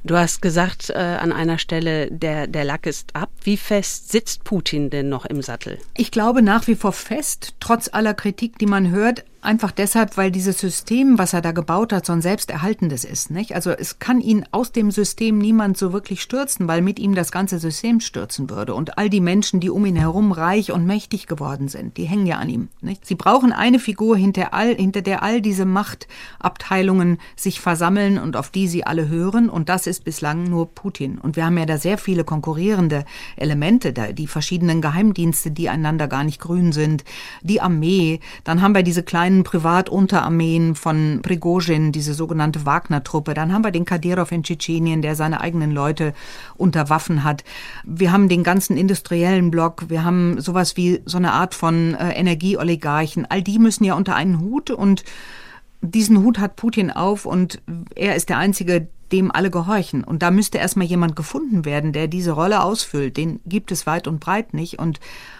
Du 0.06 0.18
hast 0.18 0.42
gesagt 0.42 0.90
äh, 0.90 0.98
an 0.98 1.32
einer 1.32 1.56
Stelle, 1.56 2.10
der, 2.10 2.46
der 2.46 2.64
Lack 2.64 2.84
ist 2.84 3.16
ab. 3.16 3.30
Wie 3.42 3.56
fest 3.56 4.12
sitzt 4.12 4.44
Putin 4.44 4.90
denn 4.90 5.08
noch 5.08 5.24
im 5.24 5.40
Sattel? 5.40 5.78
Ich 5.96 6.10
glaube 6.10 6.42
nach 6.42 6.66
wie 6.66 6.74
vor 6.74 6.92
fest, 6.92 7.54
trotz 7.58 7.88
aller 7.90 8.12
Kritik, 8.12 8.58
die 8.58 8.66
man 8.66 8.90
hört. 8.90 9.24
Einfach 9.44 9.70
deshalb, 9.70 10.16
weil 10.16 10.30
dieses 10.30 10.58
System, 10.58 11.18
was 11.18 11.32
er 11.32 11.40
da 11.40 11.52
gebaut 11.52 11.92
hat, 11.92 12.06
so 12.06 12.12
ein 12.12 12.22
selbsterhaltendes 12.22 13.04
ist. 13.04 13.30
Nicht? 13.30 13.54
Also 13.54 13.70
es 13.70 13.98
kann 13.98 14.20
ihn 14.20 14.44
aus 14.50 14.72
dem 14.72 14.90
System 14.90 15.38
niemand 15.38 15.76
so 15.76 15.92
wirklich 15.92 16.22
stürzen, 16.22 16.68
weil 16.68 16.82
mit 16.82 16.98
ihm 16.98 17.14
das 17.14 17.32
ganze 17.32 17.58
System 17.58 18.00
stürzen 18.00 18.50
würde. 18.50 18.74
Und 18.74 18.98
all 18.98 19.10
die 19.10 19.20
Menschen, 19.20 19.60
die 19.60 19.70
um 19.70 19.84
ihn 19.86 19.96
herum 19.96 20.32
reich 20.32 20.72
und 20.72 20.86
mächtig 20.86 21.26
geworden 21.26 21.68
sind, 21.68 21.96
die 21.96 22.04
hängen 22.04 22.26
ja 22.26 22.38
an 22.38 22.48
ihm. 22.48 22.68
Nicht? 22.80 23.06
Sie 23.06 23.14
brauchen 23.14 23.52
eine 23.52 23.78
Figur, 23.78 24.16
hinter, 24.16 24.54
all, 24.54 24.74
hinter 24.74 25.02
der 25.02 25.22
all 25.22 25.40
diese 25.40 25.64
Machtabteilungen 25.64 27.18
sich 27.36 27.60
versammeln 27.60 28.18
und 28.18 28.36
auf 28.36 28.50
die 28.50 28.68
sie 28.68 28.84
alle 28.84 29.08
hören. 29.08 29.48
Und 29.48 29.68
das 29.68 29.86
ist 29.86 30.04
bislang 30.04 30.44
nur 30.44 30.74
Putin. 30.74 31.18
Und 31.18 31.36
wir 31.36 31.44
haben 31.46 31.58
ja 31.58 31.66
da 31.66 31.78
sehr 31.78 31.98
viele 31.98 32.24
konkurrierende 32.24 33.04
Elemente, 33.36 33.92
die 33.92 34.26
verschiedenen 34.26 34.80
Geheimdienste, 34.80 35.50
die 35.50 35.68
einander 35.68 36.08
gar 36.08 36.24
nicht 36.24 36.40
grün 36.40 36.72
sind, 36.72 37.04
die 37.42 37.60
Armee. 37.60 38.20
Dann 38.44 38.62
haben 38.62 38.74
wir 38.74 38.82
diese 38.82 39.02
kleinen 39.02 39.33
Privatunterarmeen 39.42 40.74
von 40.74 41.20
Prigozhin, 41.22 41.90
diese 41.90 42.14
sogenannte 42.14 42.64
Wagner-Truppe. 42.64 43.34
Dann 43.34 43.52
haben 43.52 43.64
wir 43.64 43.72
den 43.72 43.84
Kadyrov 43.84 44.30
in 44.30 44.44
Tschetschenien, 44.44 45.02
der 45.02 45.16
seine 45.16 45.40
eigenen 45.40 45.72
Leute 45.72 46.14
unter 46.56 46.88
Waffen 46.90 47.24
hat. 47.24 47.42
Wir 47.84 48.12
haben 48.12 48.28
den 48.28 48.44
ganzen 48.44 48.76
industriellen 48.76 49.50
Block. 49.50 49.86
Wir 49.88 50.04
haben 50.04 50.40
sowas 50.40 50.76
wie 50.76 51.02
so 51.06 51.16
eine 51.16 51.32
Art 51.32 51.54
von 51.54 51.94
äh, 51.94 52.12
Energieoligarchen. 52.12 53.26
All 53.28 53.42
die 53.42 53.58
müssen 53.58 53.84
ja 53.84 53.94
unter 53.94 54.14
einen 54.14 54.40
Hut 54.40 54.70
und 54.70 55.04
diesen 55.80 56.22
Hut 56.22 56.38
hat 56.38 56.56
Putin 56.56 56.90
auf 56.90 57.26
und 57.26 57.60
er 57.94 58.16
ist 58.16 58.28
der 58.28 58.38
Einzige, 58.38 58.88
dem 59.12 59.30
alle 59.30 59.50
gehorchen. 59.50 60.02
Und 60.02 60.22
da 60.22 60.30
müsste 60.30 60.58
erstmal 60.58 60.86
jemand 60.86 61.14
gefunden 61.14 61.64
werden, 61.64 61.92
der 61.92 62.08
diese 62.08 62.32
Rolle 62.32 62.62
ausfüllt. 62.62 63.16
Den 63.16 63.40
gibt 63.46 63.70
es 63.70 63.86
weit 63.86 64.08
und 64.08 64.20
breit 64.20 64.54
nicht. 64.54 64.78
Und 64.78 64.98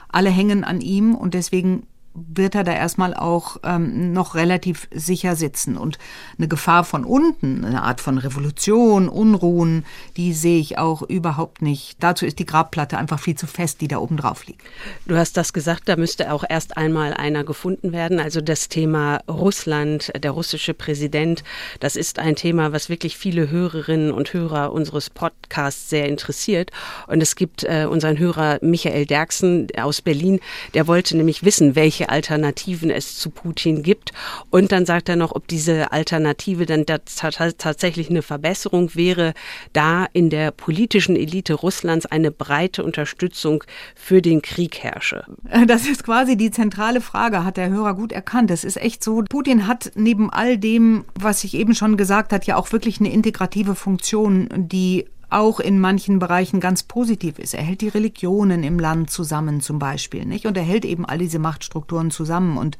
alle 0.09 0.31
hängen 0.31 0.65
an 0.65 0.81
ihm 0.81 1.15
und 1.15 1.35
deswegen 1.35 1.87
wird 2.14 2.54
er 2.54 2.62
da 2.62 2.73
erstmal 2.73 3.12
auch 3.12 3.56
ähm, 3.64 4.12
noch 4.12 4.35
relativ 4.37 4.88
sicher 4.92 5.35
sitzen. 5.35 5.76
Und 5.76 5.99
eine 6.38 6.47
Gefahr 6.47 6.85
von 6.85 7.04
unten, 7.04 7.64
eine 7.64 7.83
Art 7.83 8.00
von 8.00 8.18
Revolution, 8.18 9.09
Unruhen, 9.09 9.85
die 10.16 10.33
sehe 10.33 10.61
ich 10.61 10.78
auch 10.78 11.02
überhaupt 11.02 11.61
nicht. 11.61 11.97
Dazu 12.00 12.25
ist 12.25 12.38
die 12.38 12.47
Grabplatte 12.47 12.99
einfach 12.99 13.18
viel 13.18 13.35
zu 13.35 13.47
fest, 13.47 13.80
die 13.80 13.88
da 13.88 13.99
oben 13.99 14.16
drauf 14.16 14.47
liegt. 14.47 14.62
Du 15.06 15.16
hast 15.16 15.37
das 15.37 15.52
gesagt, 15.52 15.88
da 15.88 15.97
müsste 15.97 16.33
auch 16.33 16.44
erst 16.49 16.76
einmal 16.76 17.14
einer 17.14 17.42
gefunden 17.42 17.92
werden. 17.92 18.21
Also 18.21 18.40
das 18.40 18.68
Thema 18.68 19.21
Russland, 19.28 20.12
der 20.16 20.30
russische 20.30 20.73
Präsident, 20.75 21.42
das 21.80 21.97
ist 21.97 22.21
ein 22.21 22.37
Thema, 22.37 22.73
was 22.73 22.88
wirklich 22.88 23.16
viele 23.16 23.50
Hörerinnen 23.50 24.12
und 24.12 24.33
Hörer 24.33 24.73
unseres 24.73 25.11
Podcasts 25.11 25.90
sehr 25.90 26.09
interessiert. 26.09 26.71
Und 27.09 27.21
es 27.21 27.35
gibt 27.35 27.64
äh, 27.64 27.87
unseren 27.90 28.18
Hörer 28.18 28.59
Michael 28.62 29.06
Derksen 29.06 29.66
aus 29.76 30.00
Berlin, 30.00 30.38
der 30.75 30.87
wollte 30.87 31.16
nämlich 31.16 31.44
wissen, 31.44 31.75
welche 31.75 32.04
welche 32.05 32.09
Alternativen 32.09 32.91
es 32.91 33.17
zu 33.19 33.31
Putin 33.31 33.83
gibt. 33.83 34.13
Und 34.51 34.73
dann 34.73 34.87
sagt 34.87 35.09
er 35.09 35.17
noch, 35.17 35.33
ob 35.33 35.49
diese 35.49 35.93
Alternative 35.93 36.67
dann 36.67 36.85
tatsächlich 36.87 38.11
eine 38.11 38.23
Verbesserung 38.23 38.95
wäre, 38.95 39.35
da 39.73 40.07
in 40.13 40.31
der 40.31 40.51
politischen 40.51 41.17
Elite 41.17 41.55
Russlands 41.55 42.07
eine 42.07 42.31
breite 42.31 42.85
Unterstützung 42.85 43.65
für 43.95 44.23
den 44.23 44.43
Krieg 44.43 44.83
herrsche. 44.83 45.25
Das 45.67 45.87
ist 45.87 46.05
quasi 46.05 46.37
die 46.37 46.51
zentrale 46.51 47.01
Frage, 47.01 47.45
hat 47.45 47.57
der 47.57 47.71
Hörer 47.71 47.95
gut 47.95 48.13
erkannt. 48.13 48.51
Es 48.51 48.65
ist 48.65 48.77
echt 48.77 49.03
so, 49.03 49.23
Putin 49.29 49.67
hat 49.67 49.93
neben 49.95 50.31
all 50.31 50.59
dem, 50.59 51.05
was 51.15 51.45
ich 51.45 51.55
eben 51.55 51.75
schon 51.75 51.97
gesagt 51.97 52.33
hat, 52.33 52.47
ja 52.47 52.57
auch 52.57 52.73
wirklich 52.73 53.01
eine 53.01 53.13
integrative 53.13 53.75
Funktion, 53.75 54.49
die 54.57 55.07
auch 55.35 55.59
in 55.61 55.81
manchen 55.81 56.19
Bereichen 56.19 56.61
ganz 56.61 56.85
positiv 56.85 57.38
ist. 57.38 57.55
Er 57.55 57.62
hält 57.62 57.81
die 57.81 57.88
Religionen 57.88 58.62
im 58.62 58.79
Land 58.79 59.11
zusammen 59.11 59.61
zum 59.61 59.79
Beispiel, 59.79 60.25
nicht? 60.25 60.47
Und 60.47 60.57
er 60.57 60.62
hält 60.62 60.85
eben 60.85 61.05
all 61.05 61.19
diese 61.19 61.38
Machtstrukturen 61.38 62.11
zusammen 62.11 62.57
und 62.57 62.79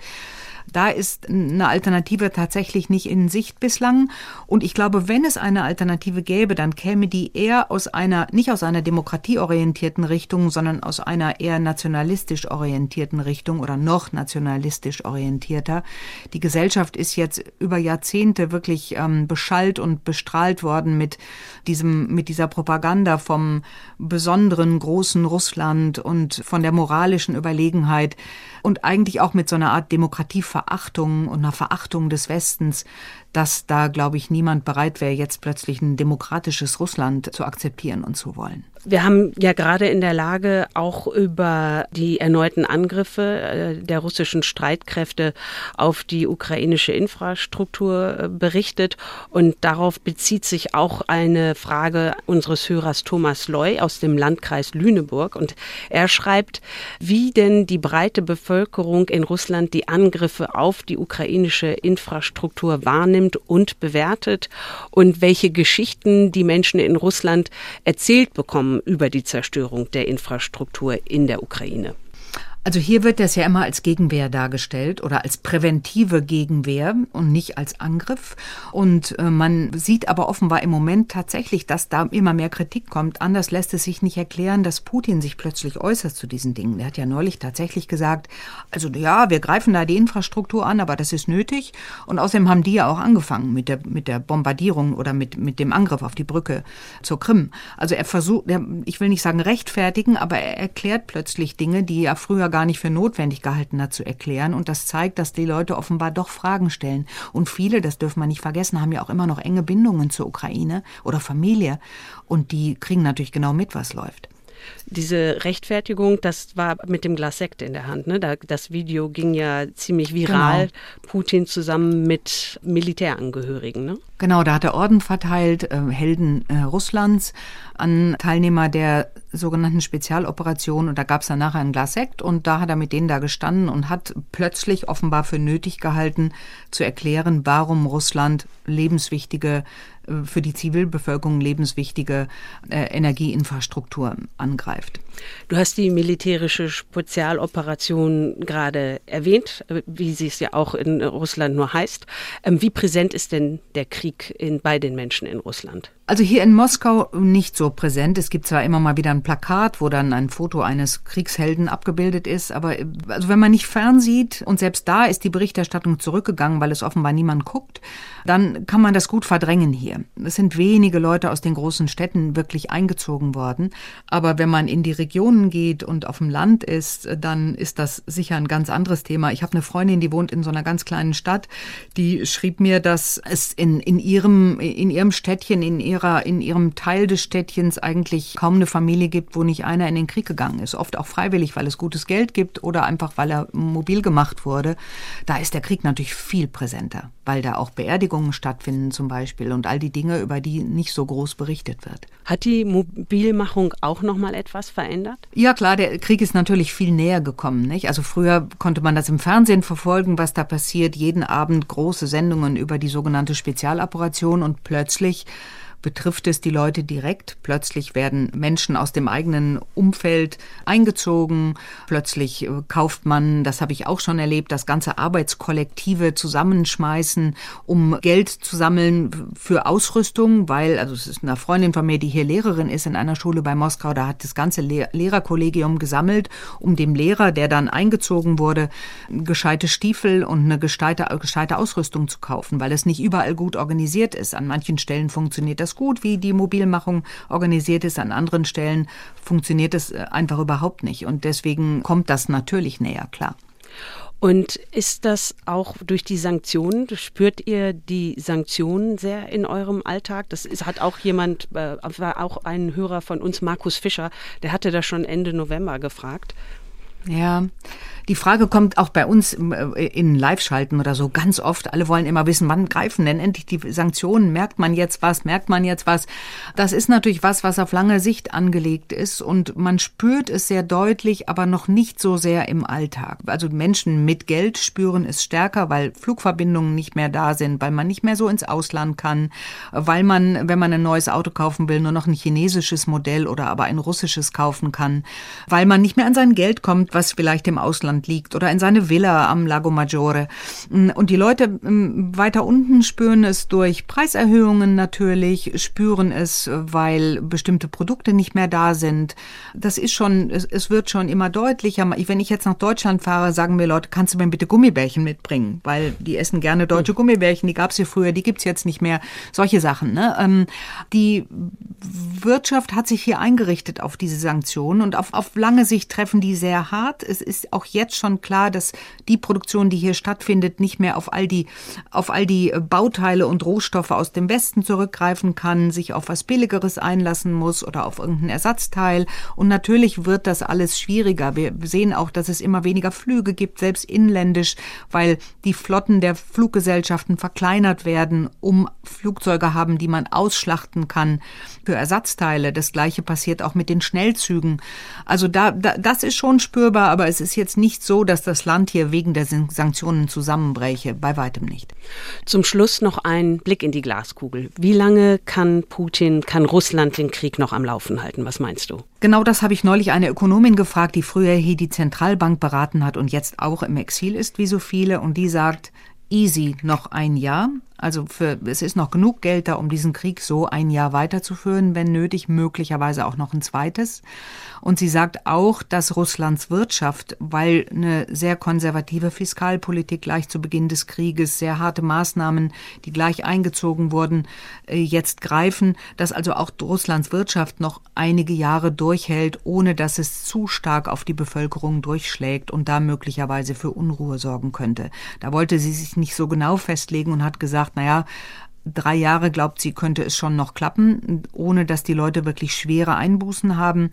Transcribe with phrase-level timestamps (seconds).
[0.73, 4.11] da ist eine Alternative tatsächlich nicht in Sicht bislang.
[4.47, 8.51] Und ich glaube, wenn es eine Alternative gäbe, dann käme die eher aus einer, nicht
[8.51, 15.83] aus einer demokratieorientierten Richtung, sondern aus einer eher nationalistisch orientierten Richtung oder noch nationalistisch orientierter.
[16.33, 21.19] Die Gesellschaft ist jetzt über Jahrzehnte wirklich ähm, beschallt und bestrahlt worden mit
[21.67, 23.63] diesem, mit dieser Propaganda vom
[23.99, 28.17] besonderen großen Russland und von der moralischen Überlegenheit
[28.63, 29.91] und eigentlich auch mit so einer Art
[30.55, 32.85] Demokratieverachtung und einer Verachtung des Westens,
[33.35, 38.17] dass da, glaube ich, niemand bereit wäre, jetzt plötzlich ein demokratisches Russland zu akzeptieren und
[38.17, 38.65] zu wollen.
[38.87, 44.43] Wir haben ja gerade in der Lage auch über die erneuten Angriffe äh, der russischen
[44.43, 45.33] Streitkräfte
[45.79, 48.99] auf die ukrainische Infrastruktur äh, berichtet.
[49.31, 55.35] Und darauf bezieht sich auch eine Frage unseres Hörers Thomas Loy aus dem Landkreis Lüneburg.
[55.35, 55.55] Und
[55.89, 56.61] er schreibt,
[57.01, 63.81] wie denn die breite Bevölkerung in Russland die Angriffe auf die ukrainische Infrastruktur wahrnimmt und
[63.81, 64.49] bewertet
[64.91, 67.51] und welche Geschichten die Menschen in Russland
[67.85, 71.95] erzählt bekommen über die Zerstörung der Infrastruktur in der Ukraine.
[72.67, 77.59] Also hier wird das ja immer als Gegenwehr dargestellt oder als präventive Gegenwehr und nicht
[77.59, 78.37] als Angriff.
[78.73, 83.21] Und äh, man sieht aber offenbar im Moment tatsächlich, dass da immer mehr Kritik kommt.
[83.21, 86.81] Anders lässt es sich nicht erklären, dass Putin sich plötzlich äußert zu diesen Dingen.
[86.81, 88.29] Er hat ja neulich tatsächlich gesagt,
[88.71, 91.75] also ja, wir greifen da die Infrastruktur an, aber das ist nötig.
[92.07, 95.59] Und außerdem haben die ja auch angefangen mit der, mit der Bombardierung oder mit, mit
[95.59, 96.65] dem Angriff auf die Brücke
[97.03, 97.51] zur Krim.
[97.77, 98.47] Also er versucht,
[98.87, 102.79] ich will nicht sagen rechtfertigen, aber er erklärt plötzlich Dinge, die ja früher gar nicht
[102.79, 104.55] für notwendig gehalten hat zu erklären.
[104.55, 107.09] Und das zeigt, dass die Leute offenbar doch Fragen stellen.
[107.33, 110.29] Und viele, das dürfen wir nicht vergessen, haben ja auch immer noch enge Bindungen zur
[110.29, 111.81] Ukraine oder Familie.
[112.27, 114.29] Und die kriegen natürlich genau mit, was läuft.
[114.87, 118.07] Diese Rechtfertigung, das war mit dem Glas Sekt in der Hand.
[118.07, 118.21] Ne?
[118.21, 120.67] das Video ging ja ziemlich viral.
[120.67, 121.07] Genau.
[121.07, 123.85] Putin zusammen mit Militärangehörigen.
[123.85, 123.99] Ne?
[124.19, 127.33] Genau, da hat er Orden verteilt, äh, Helden äh, Russlands
[127.77, 132.47] an Teilnehmer der sogenannten Spezialoperation und da gab es dann nachher ein Glas Sekt und
[132.47, 136.33] da hat er mit denen da gestanden und hat plötzlich offenbar für nötig gehalten,
[136.71, 139.65] zu erklären, warum Russland lebenswichtige
[140.25, 142.29] für die Zivilbevölkerung lebenswichtige
[142.71, 145.01] äh, Energieinfrastruktur angreift.
[145.49, 151.73] Du hast die militärische Spezialoperation gerade erwähnt, wie sie es ja auch in Russland nur
[151.73, 152.07] heißt.
[152.43, 155.91] Ähm, wie präsent ist denn der Krieg Krieg in, bei den Menschen in Russland?
[156.07, 158.19] Also hier in Moskau nicht so präsent.
[158.19, 162.27] Es gibt zwar immer mal wieder ein Plakat, wo dann ein Foto eines Kriegshelden abgebildet
[162.27, 162.77] ist, aber
[163.09, 167.15] also wenn man nicht fernsieht und selbst da ist die Berichterstattung zurückgegangen, weil es offenbar
[167.15, 167.81] niemand guckt,
[168.27, 170.05] dann kann man das gut verdrängen hier.
[170.23, 173.71] Es sind wenige Leute aus den großen Städten wirklich eingezogen worden,
[174.07, 178.03] aber wenn man in die Regionen geht und auf dem Land ist, dann ist das
[178.07, 179.33] sicher ein ganz anderes Thema.
[179.33, 181.49] Ich habe eine Freundin, die wohnt in so einer ganz kleinen Stadt,
[181.97, 186.75] die schrieb mir, dass es in, in ihrem in ihrem Städtchen in ihrer, in ihrem
[186.75, 190.59] Teil des Städtchens eigentlich kaum eine Familie gibt, wo nicht einer in den Krieg gegangen
[190.59, 190.75] ist.
[190.75, 194.77] Oft auch freiwillig, weil es gutes Geld gibt oder einfach, weil er mobil gemacht wurde.
[195.25, 199.67] Da ist der Krieg natürlich viel präsenter, weil da auch Beerdigungen stattfinden zum Beispiel und
[199.67, 202.07] all die Dinge, über die nicht so groß berichtet wird.
[202.25, 205.19] Hat die Mobilmachung auch noch mal etwas verändert?
[205.35, 207.63] Ja klar, der Krieg ist natürlich viel näher gekommen.
[207.63, 207.87] Nicht?
[207.87, 210.97] Also früher konnte man das im Fernsehen verfolgen, was da passiert.
[210.97, 215.27] Jeden Abend große Sendungen über die sogenannte Spezialoperation und plötzlich
[215.85, 217.37] betrifft es die Leute direkt.
[217.43, 221.57] Plötzlich werden Menschen aus dem eigenen Umfeld eingezogen.
[221.87, 227.99] Plötzlich äh, kauft man, das habe ich auch schon erlebt, das ganze Arbeitskollektive zusammenschmeißen, um
[228.01, 232.25] Geld zu sammeln für Ausrüstung, weil, also es ist eine Freundin von mir, die hier
[232.25, 236.95] Lehrerin ist in einer Schule bei Moskau, da hat das ganze Lehrerkollegium gesammelt, um dem
[236.95, 238.71] Lehrer, der dann eingezogen wurde,
[239.11, 244.15] gescheite Stiefel und eine gescheite, gescheite Ausrüstung zu kaufen, weil es nicht überall gut organisiert
[244.15, 244.35] ist.
[244.35, 247.99] An manchen Stellen funktioniert das gut, wie die Mobilmachung organisiert ist.
[247.99, 248.89] An anderen Stellen
[249.23, 251.07] funktioniert es äh, einfach überhaupt nicht.
[251.07, 253.37] Und deswegen kommt das natürlich näher, klar.
[254.25, 256.89] Und ist das auch durch die Sanktionen?
[256.97, 260.31] Spürt ihr die Sanktionen sehr in eurem Alltag?
[260.31, 264.11] Das ist, hat auch jemand, äh, war auch ein Hörer von uns, Markus Fischer,
[264.43, 266.35] der hatte das schon Ende November gefragt.
[267.07, 267.45] Ja,
[268.09, 271.73] die Frage kommt auch bei uns äh, in Live-Schalten oder so ganz oft.
[271.73, 274.33] Alle wollen immer wissen, wann greifen denn endlich die Sanktionen?
[274.33, 275.25] Merkt man jetzt was?
[275.25, 276.07] Merkt man jetzt was?
[276.57, 280.63] Das ist natürlich was, was auf lange Sicht angelegt ist und man spürt es sehr
[280.63, 283.19] deutlich, aber noch nicht so sehr im Alltag.
[283.27, 287.87] Also Menschen mit Geld spüren es stärker, weil Flugverbindungen nicht mehr da sind, weil man
[287.87, 289.31] nicht mehr so ins Ausland kann,
[289.73, 293.47] weil man, wenn man ein neues Auto kaufen will, nur noch ein chinesisches Modell oder
[293.47, 295.05] aber ein russisches kaufen kann,
[295.49, 298.59] weil man nicht mehr an sein Geld kommt, was vielleicht im Ausland liegt oder in
[298.59, 300.29] seine Villa am Lago Maggiore.
[300.71, 307.69] Und die Leute mm, weiter unten spüren es durch Preiserhöhungen natürlich, spüren es, weil bestimmte
[307.69, 309.15] Produkte nicht mehr da sind.
[309.55, 311.85] Das ist schon, es, es wird schon immer deutlicher.
[311.85, 315.61] Wenn ich jetzt nach Deutschland fahre, sagen mir Leute, kannst du mir bitte Gummibärchen mitbringen?
[315.65, 316.97] Weil die essen gerne deutsche hm.
[316.97, 319.01] Gummibärchen, die gab es hier früher, die gibt's jetzt nicht mehr.
[319.33, 319.93] Solche Sachen.
[319.93, 320.17] Ne?
[320.19, 320.47] Ähm,
[320.93, 321.27] die
[322.21, 326.35] Wirtschaft hat sich hier eingerichtet auf diese Sanktionen und auf, auf lange Sicht treffen die
[326.35, 327.03] sehr hart.
[327.03, 328.73] Es ist auch jetzt schon klar, dass
[329.09, 331.47] die Produktion, die hier stattfindet, nicht mehr auf all die,
[331.91, 336.79] auf all die Bauteile und Rohstoffe aus dem Westen zurückgreifen kann, sich auf was Billigeres
[336.79, 339.07] einlassen muss oder auf irgendein Ersatzteil.
[339.37, 341.37] Und natürlich wird das alles schwieriger.
[341.37, 344.57] Wir sehen auch, dass es immer weniger Flüge gibt, selbst inländisch,
[344.91, 351.21] weil die Flotten der Fluggesellschaften verkleinert werden, um Flugzeuge haben, die man ausschlachten kann
[351.65, 352.53] für Ersatzteile.
[352.53, 354.63] Das gleiche passiert auch mit den Schnellzügen.
[355.05, 358.45] Also da, da das ist schon spürbar aber es ist jetzt nicht so, dass das
[358.45, 360.95] Land hier wegen der Sanktionen zusammenbreche.
[360.95, 361.75] Bei weitem nicht.
[362.25, 364.51] Zum Schluss noch ein Blick in die Glaskugel.
[364.59, 368.25] Wie lange kann Putin, kann Russland den Krieg noch am Laufen halten?
[368.25, 368.83] Was meinst du?
[369.01, 372.97] Genau das habe ich neulich eine Ökonomin gefragt, die früher hier die Zentralbank beraten hat
[372.97, 375.01] und jetzt auch im Exil ist, wie so viele.
[375.01, 375.73] Und die sagt,
[376.11, 377.51] easy noch ein Jahr.
[377.77, 381.75] Also für, es ist noch genug Geld da, um diesen Krieg so ein Jahr weiterzuführen,
[381.75, 384.03] wenn nötig, möglicherweise auch noch ein zweites.
[384.61, 390.69] Und sie sagt auch, dass Russlands Wirtschaft, weil eine sehr konservative Fiskalpolitik gleich zu Beginn
[390.69, 392.53] des Krieges, sehr harte Maßnahmen,
[392.85, 394.27] die gleich eingezogen wurden,
[394.67, 400.25] äh, jetzt greifen, dass also auch Russlands Wirtschaft noch einige Jahre durchhält, ohne dass es
[400.25, 404.91] zu stark auf die Bevölkerung durchschlägt und da möglicherweise für Unruhe sorgen könnte.
[405.21, 408.05] Da wollte sie sich nicht so genau festlegen und hat gesagt, naja,
[408.65, 412.97] drei Jahre glaubt sie, könnte es schon noch klappen, ohne dass die Leute wirklich schwere
[412.97, 413.91] Einbußen haben.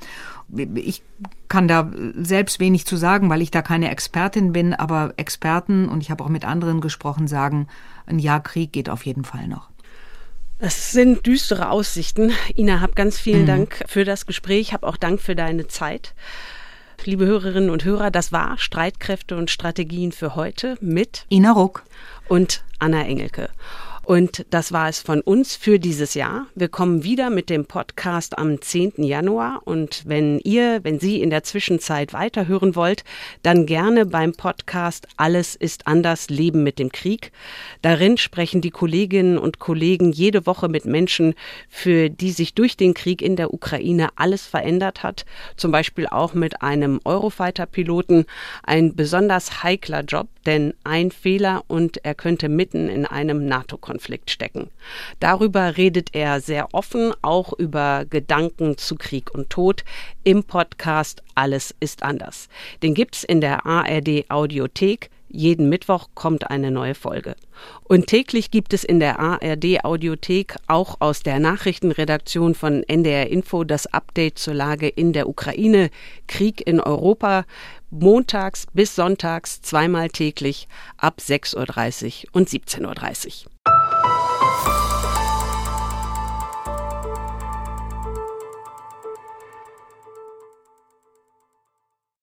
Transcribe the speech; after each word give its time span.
Ich 0.75 1.03
kann 1.49 1.67
da 1.67 1.91
selbst 2.15 2.59
wenig 2.59 2.85
zu 2.85 2.95
sagen, 2.95 3.29
weil 3.29 3.41
ich 3.41 3.51
da 3.51 3.61
keine 3.61 3.91
Expertin 3.91 4.53
bin, 4.53 4.73
aber 4.73 5.13
Experten, 5.17 5.89
und 5.89 6.01
ich 6.01 6.11
habe 6.11 6.23
auch 6.23 6.29
mit 6.29 6.45
anderen 6.45 6.79
gesprochen, 6.79 7.27
sagen, 7.27 7.67
ein 8.05 8.19
Jahr 8.19 8.41
Krieg 8.41 8.71
geht 8.71 8.89
auf 8.89 9.05
jeden 9.05 9.25
Fall 9.25 9.47
noch. 9.47 9.69
Das 10.59 10.91
sind 10.91 11.25
düstere 11.25 11.69
Aussichten. 11.69 12.31
Ina, 12.55 12.81
hab 12.81 12.95
ganz 12.95 13.19
vielen 13.19 13.41
mhm. 13.41 13.47
Dank 13.47 13.83
für 13.87 14.05
das 14.05 14.25
Gespräch, 14.25 14.73
hab 14.73 14.83
auch 14.83 14.95
Dank 14.95 15.19
für 15.19 15.35
deine 15.35 15.67
Zeit. 15.67 16.13
Liebe 17.03 17.25
Hörerinnen 17.25 17.71
und 17.71 17.83
Hörer, 17.83 18.11
das 18.11 18.31
war 18.31 18.59
Streitkräfte 18.59 19.35
und 19.35 19.49
Strategien 19.49 20.11
für 20.11 20.35
heute 20.35 20.77
mit 20.79 21.25
Ina 21.29 21.51
Ruck 21.51 21.83
und 22.27 22.63
Anna 22.81 23.05
Engelke. 23.05 23.47
Und 24.03 24.47
das 24.49 24.71
war 24.71 24.89
es 24.89 24.99
von 24.99 25.21
uns 25.21 25.55
für 25.55 25.77
dieses 25.77 26.15
Jahr. 26.15 26.47
Wir 26.55 26.69
kommen 26.69 27.03
wieder 27.03 27.29
mit 27.29 27.51
dem 27.51 27.65
Podcast 27.65 28.35
am 28.39 28.59
10. 28.59 29.03
Januar. 29.03 29.61
Und 29.65 30.03
wenn 30.07 30.39
ihr, 30.39 30.79
wenn 30.83 30.99
Sie 30.99 31.21
in 31.21 31.29
der 31.29 31.43
Zwischenzeit 31.43 32.11
weiterhören 32.11 32.75
wollt, 32.75 33.03
dann 33.43 33.67
gerne 33.67 34.07
beim 34.07 34.33
Podcast 34.33 35.07
Alles 35.17 35.55
ist 35.55 35.85
anders, 35.85 36.31
Leben 36.31 36.63
mit 36.63 36.79
dem 36.79 36.91
Krieg. 36.91 37.31
Darin 37.83 38.17
sprechen 38.17 38.61
die 38.61 38.71
Kolleginnen 38.71 39.37
und 39.37 39.59
Kollegen 39.59 40.11
jede 40.11 40.47
Woche 40.47 40.67
mit 40.67 40.85
Menschen, 40.85 41.35
für 41.69 42.09
die 42.09 42.31
sich 42.31 42.55
durch 42.55 42.77
den 42.77 42.95
Krieg 42.95 43.21
in 43.21 43.35
der 43.35 43.53
Ukraine 43.53 44.09
alles 44.15 44.47
verändert 44.47 45.03
hat. 45.03 45.25
Zum 45.57 45.71
Beispiel 45.71 46.07
auch 46.07 46.33
mit 46.33 46.63
einem 46.63 46.99
Eurofighter-Piloten. 47.05 48.25
Ein 48.63 48.95
besonders 48.95 49.61
heikler 49.61 50.01
Job, 50.01 50.27
denn 50.47 50.73
ein 50.83 51.11
Fehler 51.11 51.63
und 51.67 52.03
er 52.03 52.15
könnte 52.15 52.49
mitten 52.49 52.89
in 52.89 53.05
einem 53.05 53.45
NATO-Konflikt 53.45 53.90
stecken. 53.99 54.69
Darüber 55.19 55.77
redet 55.77 56.09
er 56.13 56.41
sehr 56.41 56.73
offen, 56.73 57.13
auch 57.21 57.53
über 57.53 58.05
Gedanken 58.09 58.77
zu 58.77 58.95
Krieg 58.95 59.33
und 59.33 59.49
Tod 59.49 59.83
im 60.23 60.43
Podcast 60.43 61.23
Alles 61.35 61.75
ist 61.79 62.03
anders. 62.03 62.49
Den 62.83 62.93
gibt's 62.93 63.23
in 63.23 63.41
der 63.41 63.65
ARD 63.65 64.29
Audiothek. 64.29 65.09
Jeden 65.33 65.69
Mittwoch 65.69 66.09
kommt 66.13 66.49
eine 66.49 66.71
neue 66.71 66.93
Folge. 66.93 67.35
Und 67.83 68.07
täglich 68.07 68.51
gibt 68.51 68.73
es 68.73 68.83
in 68.83 68.99
der 68.99 69.19
ARD 69.19 69.85
Audiothek 69.85 70.55
auch 70.67 70.97
aus 70.99 71.23
der 71.23 71.39
Nachrichtenredaktion 71.39 72.53
von 72.53 72.83
NDR 72.83 73.29
Info 73.29 73.63
das 73.63 73.87
Update 73.87 74.39
zur 74.39 74.55
Lage 74.55 74.89
in 74.89 75.13
der 75.13 75.29
Ukraine, 75.29 75.89
Krieg 76.27 76.67
in 76.67 76.81
Europa, 76.81 77.45
montags 77.91 78.67
bis 78.73 78.95
sonntags 78.95 79.61
zweimal 79.61 80.09
täglich 80.09 80.67
ab 80.97 81.19
6.30 81.19 82.25
Uhr 82.25 82.29
und 82.33 82.49
17.30 82.49 83.45
Uhr. 83.45 83.51